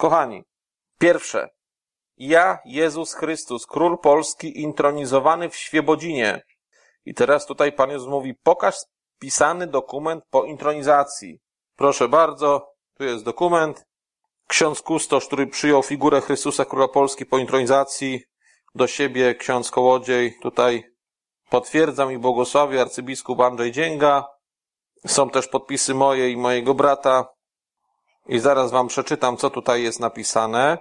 Kochani, 0.00 0.44
pierwsze. 0.98 1.48
Ja, 2.16 2.58
Jezus 2.64 3.14
Chrystus, 3.14 3.66
Król 3.66 3.98
Polski, 3.98 4.60
intronizowany 4.60 5.50
w 5.50 5.56
Świebodzinie. 5.56 6.42
I 7.04 7.14
teraz 7.14 7.46
tutaj 7.46 7.72
Pan 7.72 7.90
Jezus 7.90 8.08
mówi, 8.08 8.34
pokaż 8.42 8.74
pisany 9.18 9.66
dokument 9.66 10.24
po 10.30 10.44
intronizacji. 10.44 11.40
Proszę 11.76 12.08
bardzo, 12.08 12.72
tu 12.94 13.04
jest 13.04 13.24
dokument. 13.24 13.86
Ksiądz 14.46 14.82
Kustosz, 14.82 15.26
który 15.26 15.46
przyjął 15.46 15.82
figurę 15.82 16.20
Chrystusa 16.20 16.64
Króla 16.64 16.88
Polski 16.88 17.26
po 17.26 17.38
intronizacji 17.38 18.24
do 18.74 18.86
siebie, 18.86 19.34
ksiądz 19.34 19.70
Kołodziej, 19.70 20.38
tutaj 20.42 20.84
potwierdzam 21.50 22.12
i 22.12 22.18
błogosławię 22.18 22.80
arcybiskup 22.80 23.40
Andrzej 23.40 23.72
Dzięga. 23.72 24.26
Są 25.06 25.30
też 25.30 25.48
podpisy 25.48 25.94
moje 25.94 26.30
i 26.30 26.36
mojego 26.36 26.74
brata. 26.74 27.39
I 28.26 28.38
zaraz 28.38 28.70
wam 28.70 28.88
przeczytam, 28.88 29.36
co 29.36 29.50
tutaj 29.50 29.82
jest 29.82 30.00
napisane. 30.00 30.78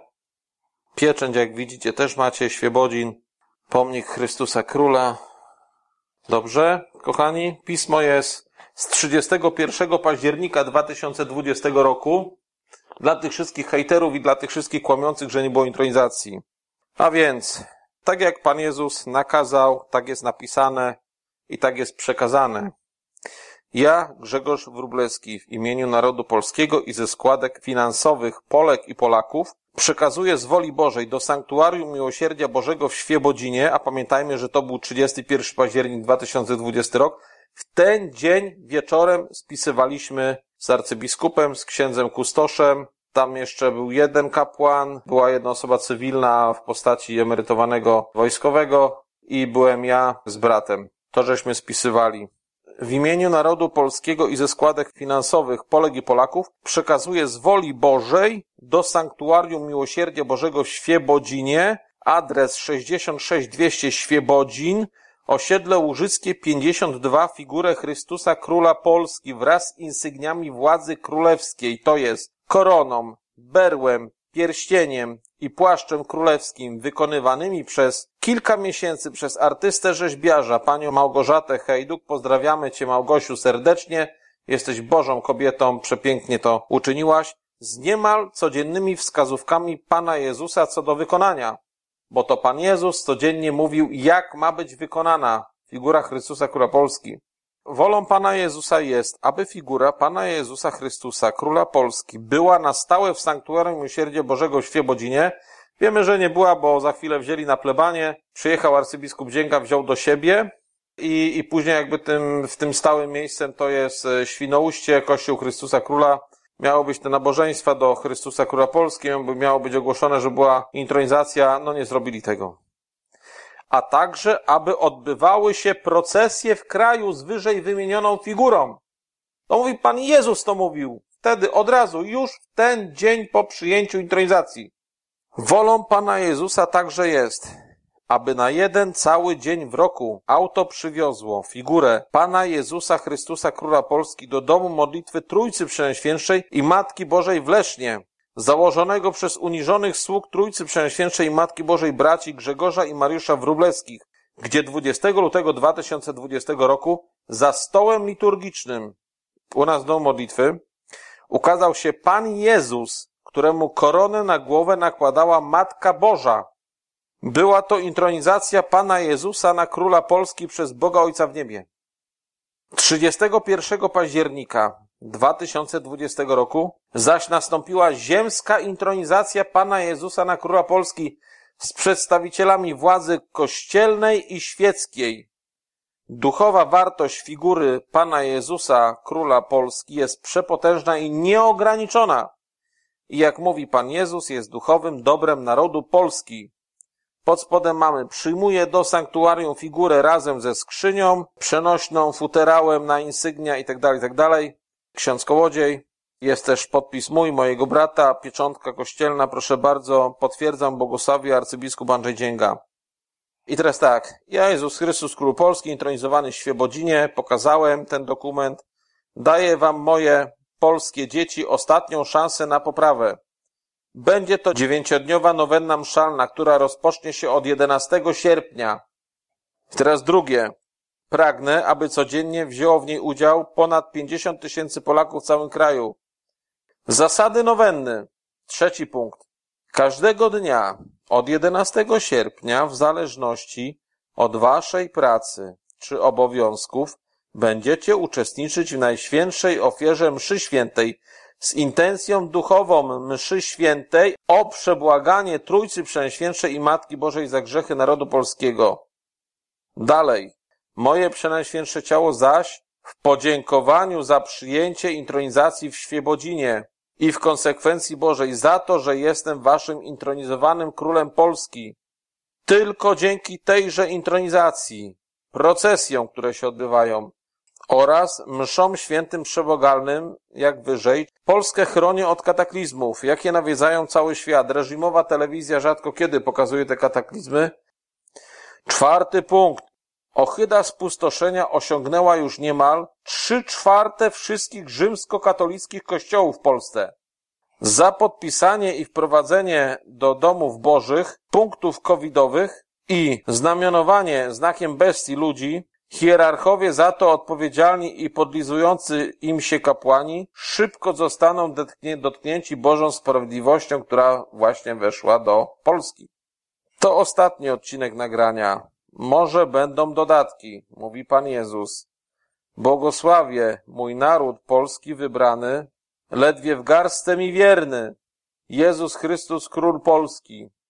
Pieczęć, 0.95 1.35
jak 1.35 1.55
widzicie, 1.55 1.93
też 1.93 2.17
macie, 2.17 2.49
Świebodzin, 2.49 3.21
pomnik 3.69 4.05
Chrystusa 4.05 4.63
Króla. 4.63 5.17
Dobrze, 6.29 6.85
kochani, 7.01 7.61
pismo 7.65 8.01
jest 8.01 8.49
z 8.75 8.87
31 8.87 9.99
października 9.99 10.63
2020 10.63 11.69
roku. 11.73 12.39
Dla 12.99 13.15
tych 13.15 13.31
wszystkich 13.31 13.67
hejterów 13.67 14.15
i 14.15 14.21
dla 14.21 14.35
tych 14.35 14.49
wszystkich 14.49 14.81
kłamiących, 14.81 15.29
że 15.29 15.43
nie 15.43 15.49
było 15.49 15.65
intronizacji. 15.65 16.39
A 16.97 17.11
więc, 17.11 17.63
tak 18.03 18.21
jak 18.21 18.41
Pan 18.41 18.59
Jezus 18.59 19.07
nakazał, 19.07 19.85
tak 19.89 20.07
jest 20.09 20.23
napisane 20.23 20.95
i 21.49 21.57
tak 21.57 21.77
jest 21.77 21.95
przekazane. 21.95 22.71
Ja, 23.73 24.15
Grzegorz 24.19 24.69
Wróblewski, 24.69 25.39
w 25.39 25.49
imieniu 25.49 25.87
Narodu 25.87 26.23
Polskiego 26.23 26.81
i 26.81 26.93
ze 26.93 27.07
składek 27.07 27.59
finansowych 27.63 28.41
Polek 28.47 28.87
i 28.87 28.95
Polaków 28.95 29.55
przekazuję 29.75 30.37
z 30.37 30.45
woli 30.45 30.71
Bożej 30.71 31.07
do 31.07 31.19
Sanktuarium 31.19 31.93
Miłosierdzia 31.93 32.47
Bożego 32.47 32.89
w 32.89 32.95
Świebodzinie, 32.95 33.71
a 33.71 33.79
pamiętajmy, 33.79 34.37
że 34.37 34.49
to 34.49 34.61
był 34.61 34.79
31 34.79 35.55
październik 35.55 36.03
2020 36.03 36.99
rok, 36.99 37.21
w 37.53 37.73
ten 37.73 38.13
dzień 38.13 38.55
wieczorem 38.57 39.27
spisywaliśmy 39.31 40.37
z 40.57 40.69
arcybiskupem, 40.69 41.55
z 41.55 41.65
księdzem 41.65 42.09
kustoszem, 42.09 42.85
tam 43.13 43.35
jeszcze 43.35 43.71
był 43.71 43.91
jeden 43.91 44.29
kapłan, 44.29 45.01
była 45.05 45.29
jedna 45.29 45.49
osoba 45.49 45.77
cywilna 45.77 46.53
w 46.53 46.63
postaci 46.63 47.19
emerytowanego 47.19 48.11
wojskowego 48.15 49.03
i 49.21 49.47
byłem 49.47 49.85
ja 49.85 50.15
z 50.25 50.37
bratem. 50.37 50.89
To 51.11 51.23
żeśmy 51.23 51.55
spisywali. 51.55 52.27
W 52.81 52.91
imieniu 52.91 53.29
narodu 53.29 53.69
polskiego 53.69 54.27
i 54.27 54.35
ze 54.35 54.47
składek 54.47 54.91
finansowych 54.91 55.63
Polek 55.63 55.95
i 55.95 56.01
Polaków 56.01 56.47
przekazuję 56.63 57.27
z 57.27 57.37
woli 57.37 57.73
Bożej 57.73 58.45
do 58.57 58.83
Sanktuarium 58.83 59.67
Miłosierdzia 59.67 60.25
Bożego 60.25 60.63
w 60.63 60.67
Świebodzinie 60.67 61.77
adres 62.05 62.55
66200 62.55 63.91
Świebodzin, 63.91 64.87
osiedle 65.27 65.77
Łużyckie 65.77 66.35
52 66.35 67.27
figurę 67.27 67.75
Chrystusa 67.75 68.35
Króla 68.35 68.75
Polski 68.75 69.33
wraz 69.33 69.73
z 69.73 69.79
insygniami 69.79 70.51
władzy 70.51 70.97
królewskiej, 70.97 71.79
to 71.79 71.97
jest 71.97 72.33
koroną, 72.47 73.15
berłem, 73.37 74.09
pierścieniem 74.31 75.19
i 75.41 75.49
płaszczem 75.49 76.05
królewskim 76.05 76.79
wykonywanymi 76.79 77.65
przez 77.65 78.07
kilka 78.19 78.57
miesięcy 78.57 79.11
przez 79.11 79.37
artystę 79.37 79.93
rzeźbiarza, 79.93 80.59
panią 80.59 80.91
Małgorzatę 80.91 81.59
Hejduk. 81.59 82.03
Pozdrawiamy 82.05 82.71
cię 82.71 82.85
Małgosiu 82.85 83.37
serdecznie. 83.37 84.15
Jesteś 84.47 84.81
Bożą 84.81 85.21
kobietą, 85.21 85.79
przepięknie 85.79 86.39
to 86.39 86.65
uczyniłaś. 86.69 87.35
Z 87.59 87.77
niemal 87.77 88.31
codziennymi 88.33 88.95
wskazówkami 88.95 89.77
Pana 89.77 90.17
Jezusa 90.17 90.67
co 90.67 90.81
do 90.81 90.95
wykonania. 90.95 91.57
Bo 92.11 92.23
to 92.23 92.37
Pan 92.37 92.59
Jezus 92.59 93.03
codziennie 93.03 93.51
mówił, 93.51 93.87
jak 93.91 94.35
ma 94.35 94.51
być 94.51 94.75
wykonana 94.75 95.45
figura 95.69 96.01
Chrystusa 96.01 96.47
Króla 96.47 96.67
Polski. 96.67 97.17
Wolą 97.65 98.05
Pana 98.05 98.35
Jezusa 98.35 98.81
jest, 98.81 99.17
aby 99.21 99.45
figura 99.45 99.91
Pana 99.91 100.27
Jezusa 100.27 100.71
Chrystusa, 100.71 101.31
Króla 101.31 101.65
Polski, 101.65 102.19
była 102.19 102.59
na 102.59 102.73
stałe 102.73 103.13
w 103.13 103.19
Sanktuarium 103.19 103.75
Miłosierdzia 103.75 104.23
Bożego 104.23 104.61
w 104.61 104.65
Świebodzinie. 104.65 105.31
Wiemy, 105.81 106.03
że 106.03 106.19
nie 106.19 106.29
była, 106.29 106.55
bo 106.55 106.79
za 106.79 106.91
chwilę 106.91 107.19
wzięli 107.19 107.45
na 107.45 107.57
plebanie. 107.57 108.15
Przyjechał 108.33 108.75
arcybiskup 108.75 109.31
Dzięga, 109.31 109.59
wziął 109.59 109.83
do 109.83 109.95
siebie 109.95 110.51
i, 110.97 111.37
i 111.37 111.43
później 111.43 111.75
jakby 111.75 111.99
tym, 111.99 112.47
w 112.47 112.57
tym 112.57 112.73
stałym 112.73 113.11
miejscem 113.11 113.53
to 113.53 113.69
jest 113.69 114.05
e, 114.05 114.25
Świnoujście, 114.25 115.01
Kościół 115.01 115.37
Chrystusa 115.37 115.81
Króla. 115.81 116.19
Miało 116.59 116.83
być 116.83 116.99
te 116.99 117.09
nabożeństwa 117.09 117.75
do 117.75 117.95
Chrystusa 117.95 118.45
Króla 118.45 118.67
Polski, 118.67 119.07
miało 119.35 119.59
być 119.59 119.75
ogłoszone, 119.75 120.21
że 120.21 120.31
była 120.31 120.69
intronizacja, 120.73 121.59
no 121.59 121.73
nie 121.73 121.85
zrobili 121.85 122.21
tego 122.21 122.68
a 123.69 123.81
także 123.81 124.49
aby 124.49 124.77
odbywały 124.77 125.53
się 125.53 125.75
procesje 125.75 126.55
w 126.55 126.67
kraju 126.67 127.13
z 127.13 127.23
wyżej 127.23 127.61
wymienioną 127.61 128.17
figurą. 128.17 128.77
To 129.47 129.57
mówi 129.57 129.77
Pan 129.77 129.99
Jezus 129.99 130.43
to 130.43 130.55
mówił. 130.55 131.01
Wtedy 131.09 131.51
od 131.51 131.69
razu, 131.69 132.03
już 132.03 132.31
w 132.31 132.55
ten 132.55 132.95
dzień 132.95 133.27
po 133.27 133.43
przyjęciu 133.43 133.99
intronizacji. 133.99 134.71
Wolą 135.37 135.83
Pana 135.83 136.19
Jezusa 136.19 136.67
także 136.67 137.07
jest, 137.07 137.47
aby 138.07 138.35
na 138.35 138.49
jeden 138.49 138.93
cały 138.93 139.37
dzień 139.37 139.69
w 139.69 139.73
roku 139.73 140.23
auto 140.27 140.65
przywiozło 140.65 141.43
figurę 141.43 142.03
Pana 142.11 142.45
Jezusa 142.45 142.97
Chrystusa 142.97 143.51
Króla 143.51 143.83
Polski 143.83 144.27
do 144.27 144.41
domu 144.41 144.69
modlitwy 144.69 145.21
Trójcy 145.21 145.65
Przenajświętszej 145.65 146.43
i 146.51 146.63
Matki 146.63 147.05
Bożej 147.05 147.41
w 147.41 147.47
Lesznie, 147.47 147.99
założonego 148.39 149.11
przez 149.11 149.37
uniżonych 149.37 149.97
sług 149.97 150.27
Trójcy 150.31 150.65
Przenajświętszej 150.65 151.31
Matki 151.31 151.63
Bożej 151.63 151.93
braci 151.93 152.35
Grzegorza 152.35 152.85
i 152.85 152.93
Mariusza 152.93 153.35
Wróblewskich, 153.35 154.01
gdzie 154.37 154.63
20 154.63 155.09
lutego 155.09 155.53
2020 155.53 156.53
roku 156.57 157.07
za 157.29 157.53
stołem 157.53 158.07
liturgicznym 158.07 158.93
u 159.55 159.65
nas 159.65 159.85
do 159.85 159.99
modlitwy 159.99 160.59
ukazał 161.29 161.75
się 161.75 161.93
Pan 161.93 162.35
Jezus, 162.35 163.11
któremu 163.23 163.69
koronę 163.69 164.23
na 164.23 164.39
głowę 164.39 164.77
nakładała 164.77 165.41
Matka 165.41 165.93
Boża. 165.93 166.45
Była 167.23 167.61
to 167.61 167.79
intronizacja 167.79 168.63
Pana 168.63 168.99
Jezusa 168.99 169.53
na 169.53 169.67
Króla 169.67 170.01
Polski 170.01 170.47
przez 170.47 170.73
Boga 170.73 170.99
Ojca 171.01 171.27
w 171.27 171.35
niebie. 171.35 171.65
31 172.75 173.89
października 173.89 174.75
2020 175.01 176.23
roku, 176.27 176.79
zaś 176.93 177.29
nastąpiła 177.29 177.93
ziemska 177.93 178.59
intronizacja 178.59 179.45
Pana 179.45 179.81
Jezusa 179.81 180.25
na 180.25 180.37
Króla 180.37 180.63
Polski 180.63 181.19
z 181.57 181.73
przedstawicielami 181.73 182.75
władzy 182.75 183.19
kościelnej 183.31 184.33
i 184.33 184.41
świeckiej. 184.41 185.29
Duchowa 186.09 186.65
wartość 186.65 187.21
figury 187.21 187.81
Pana 187.91 188.23
Jezusa, 188.23 188.97
Króla 189.05 189.41
Polski 189.41 189.93
jest 189.93 190.21
przepotężna 190.21 190.97
i 190.97 191.11
nieograniczona. 191.11 192.29
I 193.09 193.17
jak 193.17 193.39
mówi 193.39 193.67
Pan 193.67 193.89
Jezus, 193.89 194.29
jest 194.29 194.51
duchowym 194.51 195.03
dobrem 195.03 195.43
narodu 195.43 195.83
Polski. 195.83 196.51
Pod 197.29 197.41
spodem 197.41 197.77
mamy 197.77 198.07
przyjmuje 198.07 198.67
do 198.67 198.83
sanktuarium 198.83 199.55
figurę 199.55 200.01
razem 200.01 200.41
ze 200.41 200.55
skrzynią, 200.55 201.25
przenośną, 201.39 202.11
futerałem 202.11 202.85
na 202.85 202.99
insygnia 202.99 203.57
itd., 203.57 203.93
itd. 203.95 204.29
Ksiądz 204.95 205.25
Kołodziej. 205.25 205.87
Jest 206.21 206.45
też 206.45 206.67
podpis 206.67 207.09
mój, 207.09 207.31
mojego 207.31 207.67
brata, 207.67 208.13
pieczątka 208.13 208.73
kościelna, 208.73 209.27
proszę 209.27 209.57
bardzo, 209.57 210.17
potwierdzam, 210.19 210.77
błogosławię 210.77 211.37
arcybiskup 211.37 211.89
Andrzej 211.89 212.15
Dzięga. 212.15 212.57
I 213.47 213.57
teraz 213.57 213.79
tak, 213.79 214.13
ja 214.27 214.49
Jezus 214.49 214.77
Chrystus, 214.77 215.15
Król 215.15 215.35
Polski, 215.35 215.69
intronizowany 215.69 216.31
w 216.31 216.35
Świebodzinie, 216.35 217.09
pokazałem 217.15 217.85
ten 217.85 218.05
dokument. 218.05 218.65
Daję 219.15 219.57
wam 219.57 219.79
moje 219.79 220.31
polskie 220.59 221.07
dzieci 221.07 221.47
ostatnią 221.47 222.03
szansę 222.03 222.47
na 222.47 222.59
poprawę. 222.59 223.17
Będzie 223.95 224.37
to 224.37 224.53
dziewięciodniowa 224.53 225.33
nowenna 225.33 225.77
mszalna, 225.77 226.27
która 226.27 226.57
rozpocznie 226.57 227.13
się 227.13 227.31
od 227.31 227.45
11 227.45 228.01
sierpnia. 228.11 228.79
Teraz 229.69 230.03
drugie. 230.03 230.49
Pragnę, 231.09 231.65
aby 231.65 231.89
codziennie 231.89 232.45
wzięło 232.45 232.79
w 232.79 232.85
niej 232.85 232.99
udział 232.99 233.45
ponad 233.45 233.91
50 233.91 234.41
tysięcy 234.41 234.81
Polaków 234.81 235.23
w 235.23 235.25
całym 235.25 235.49
kraju. 235.49 235.95
Zasady 236.87 237.43
nowenny. 237.43 238.07
Trzeci 238.45 238.87
punkt. 238.87 239.19
Każdego 239.71 240.29
dnia 240.29 240.77
od 241.09 241.29
11 241.29 241.85
sierpnia, 241.99 242.65
w 242.65 242.75
zależności 242.75 243.79
od 244.15 244.35
waszej 244.35 244.89
pracy 244.89 245.55
czy 245.79 246.01
obowiązków, 246.01 246.97
będziecie 247.33 247.95
uczestniczyć 247.95 248.73
w 248.73 248.79
Najświętszej 248.79 249.59
ofierze 249.59 250.11
mszy 250.11 250.39
świętej 250.39 250.99
z 251.39 251.53
intencją 251.53 252.27
duchową 252.27 252.99
mszy 252.99 253.41
świętej 253.41 254.15
o 254.27 254.45
przebłaganie 254.45 255.39
Trójcy 255.39 255.83
Przenajświętszej 255.83 256.53
i 256.53 256.59
Matki 256.59 256.97
Bożej 256.97 257.27
za 257.27 257.41
grzechy 257.41 257.75
narodu 257.75 258.07
polskiego. 258.07 258.87
Dalej. 259.77 260.31
Moje 260.75 261.09
przenajświętsze 261.09 261.83
ciało 261.83 262.13
zaś 262.13 262.61
w 262.83 263.01
podziękowaniu 263.01 264.03
za 264.03 264.21
przyjęcie 264.21 264.91
intronizacji 264.91 265.71
w 265.71 265.77
Świebodzinie 265.77 266.65
i 266.99 267.11
w 267.11 267.19
konsekwencji 267.19 267.97
Bożej 267.97 268.35
za 268.35 268.59
to, 268.59 268.79
że 268.79 268.97
jestem 268.97 269.41
waszym 269.41 269.83
intronizowanym 269.83 270.71
królem 270.71 271.11
Polski. 271.11 271.75
Tylko 272.45 272.95
dzięki 272.95 273.39
tejże 273.39 273.89
intronizacji, 273.89 274.97
procesjom, 275.31 276.07
które 276.07 276.33
się 276.33 276.47
odbywają, 276.47 277.11
oraz 277.69 278.23
mszom 278.27 278.77
świętym 278.77 279.23
przebogalnym, 279.23 280.15
jak 280.31 280.63
wyżej, 280.63 281.07
Polskę 281.25 281.65
chronię 281.65 282.07
od 282.07 282.21
kataklizmów, 282.21 283.03
jakie 283.03 283.31
nawiedzają 283.31 283.87
cały 283.87 284.15
świat. 284.15 284.51
Reżimowa 284.51 285.03
telewizja 285.03 285.59
rzadko 285.59 285.93
kiedy 285.93 286.21
pokazuje 286.21 286.65
te 286.65 286.77
kataklizmy. 286.77 287.51
Czwarty 288.67 289.21
punkt. 289.21 289.65
Ochyda 290.13 290.63
spustoszenia 290.63 291.49
osiągnęła 291.51 292.15
już 292.15 292.39
niemal 292.39 292.87
trzy 293.03 293.43
czwarte 293.43 294.11
wszystkich 294.11 294.69
rzymskokatolickich 294.69 295.83
kościołów 295.83 296.37
w 296.37 296.39
Polsce. 296.39 296.93
Za 297.61 297.91
podpisanie 297.91 298.75
i 298.75 298.85
wprowadzenie 298.85 299.77
do 299.85 300.15
domów 300.15 300.59
bożych 300.59 301.19
punktów 301.31 301.81
covidowych 301.81 302.65
i 302.89 303.23
znamionowanie 303.27 304.31
znakiem 304.31 304.77
bestii 304.77 305.15
ludzi, 305.15 305.68
hierarchowie 305.89 306.73
za 306.73 306.91
to 306.91 307.11
odpowiedzialni 307.11 308.03
i 308.03 308.09
podlizujący 308.09 309.13
im 309.21 309.41
się 309.41 309.59
kapłani 309.59 310.27
szybko 310.33 310.93
zostaną 310.93 311.55
dotknięci 311.97 312.57
Bożą 312.57 312.91
sprawiedliwością, 312.91 313.83
która 313.83 314.25
właśnie 314.33 314.75
weszła 314.75 315.19
do 315.19 315.47
Polski. 315.63 316.09
To 316.79 316.97
ostatni 316.97 317.49
odcinek 317.49 317.93
nagrania. 317.95 318.67
Może 318.93 319.47
będą 319.47 319.93
dodatki, 319.93 320.65
mówi 320.69 321.05
Pan 321.05 321.27
Jezus. 321.27 321.89
Błogosławie 322.57 323.61
mój 323.67 323.95
naród 323.95 324.39
polski 324.45 324.95
wybrany, 324.95 325.67
ledwie 326.11 326.55
w 326.55 326.63
garstce 326.63 327.17
mi 327.17 327.31
wierny. 327.31 327.95
Jezus 328.49 328.95
Chrystus, 328.95 329.49
Król 329.49 329.81
Polski. 329.81 330.49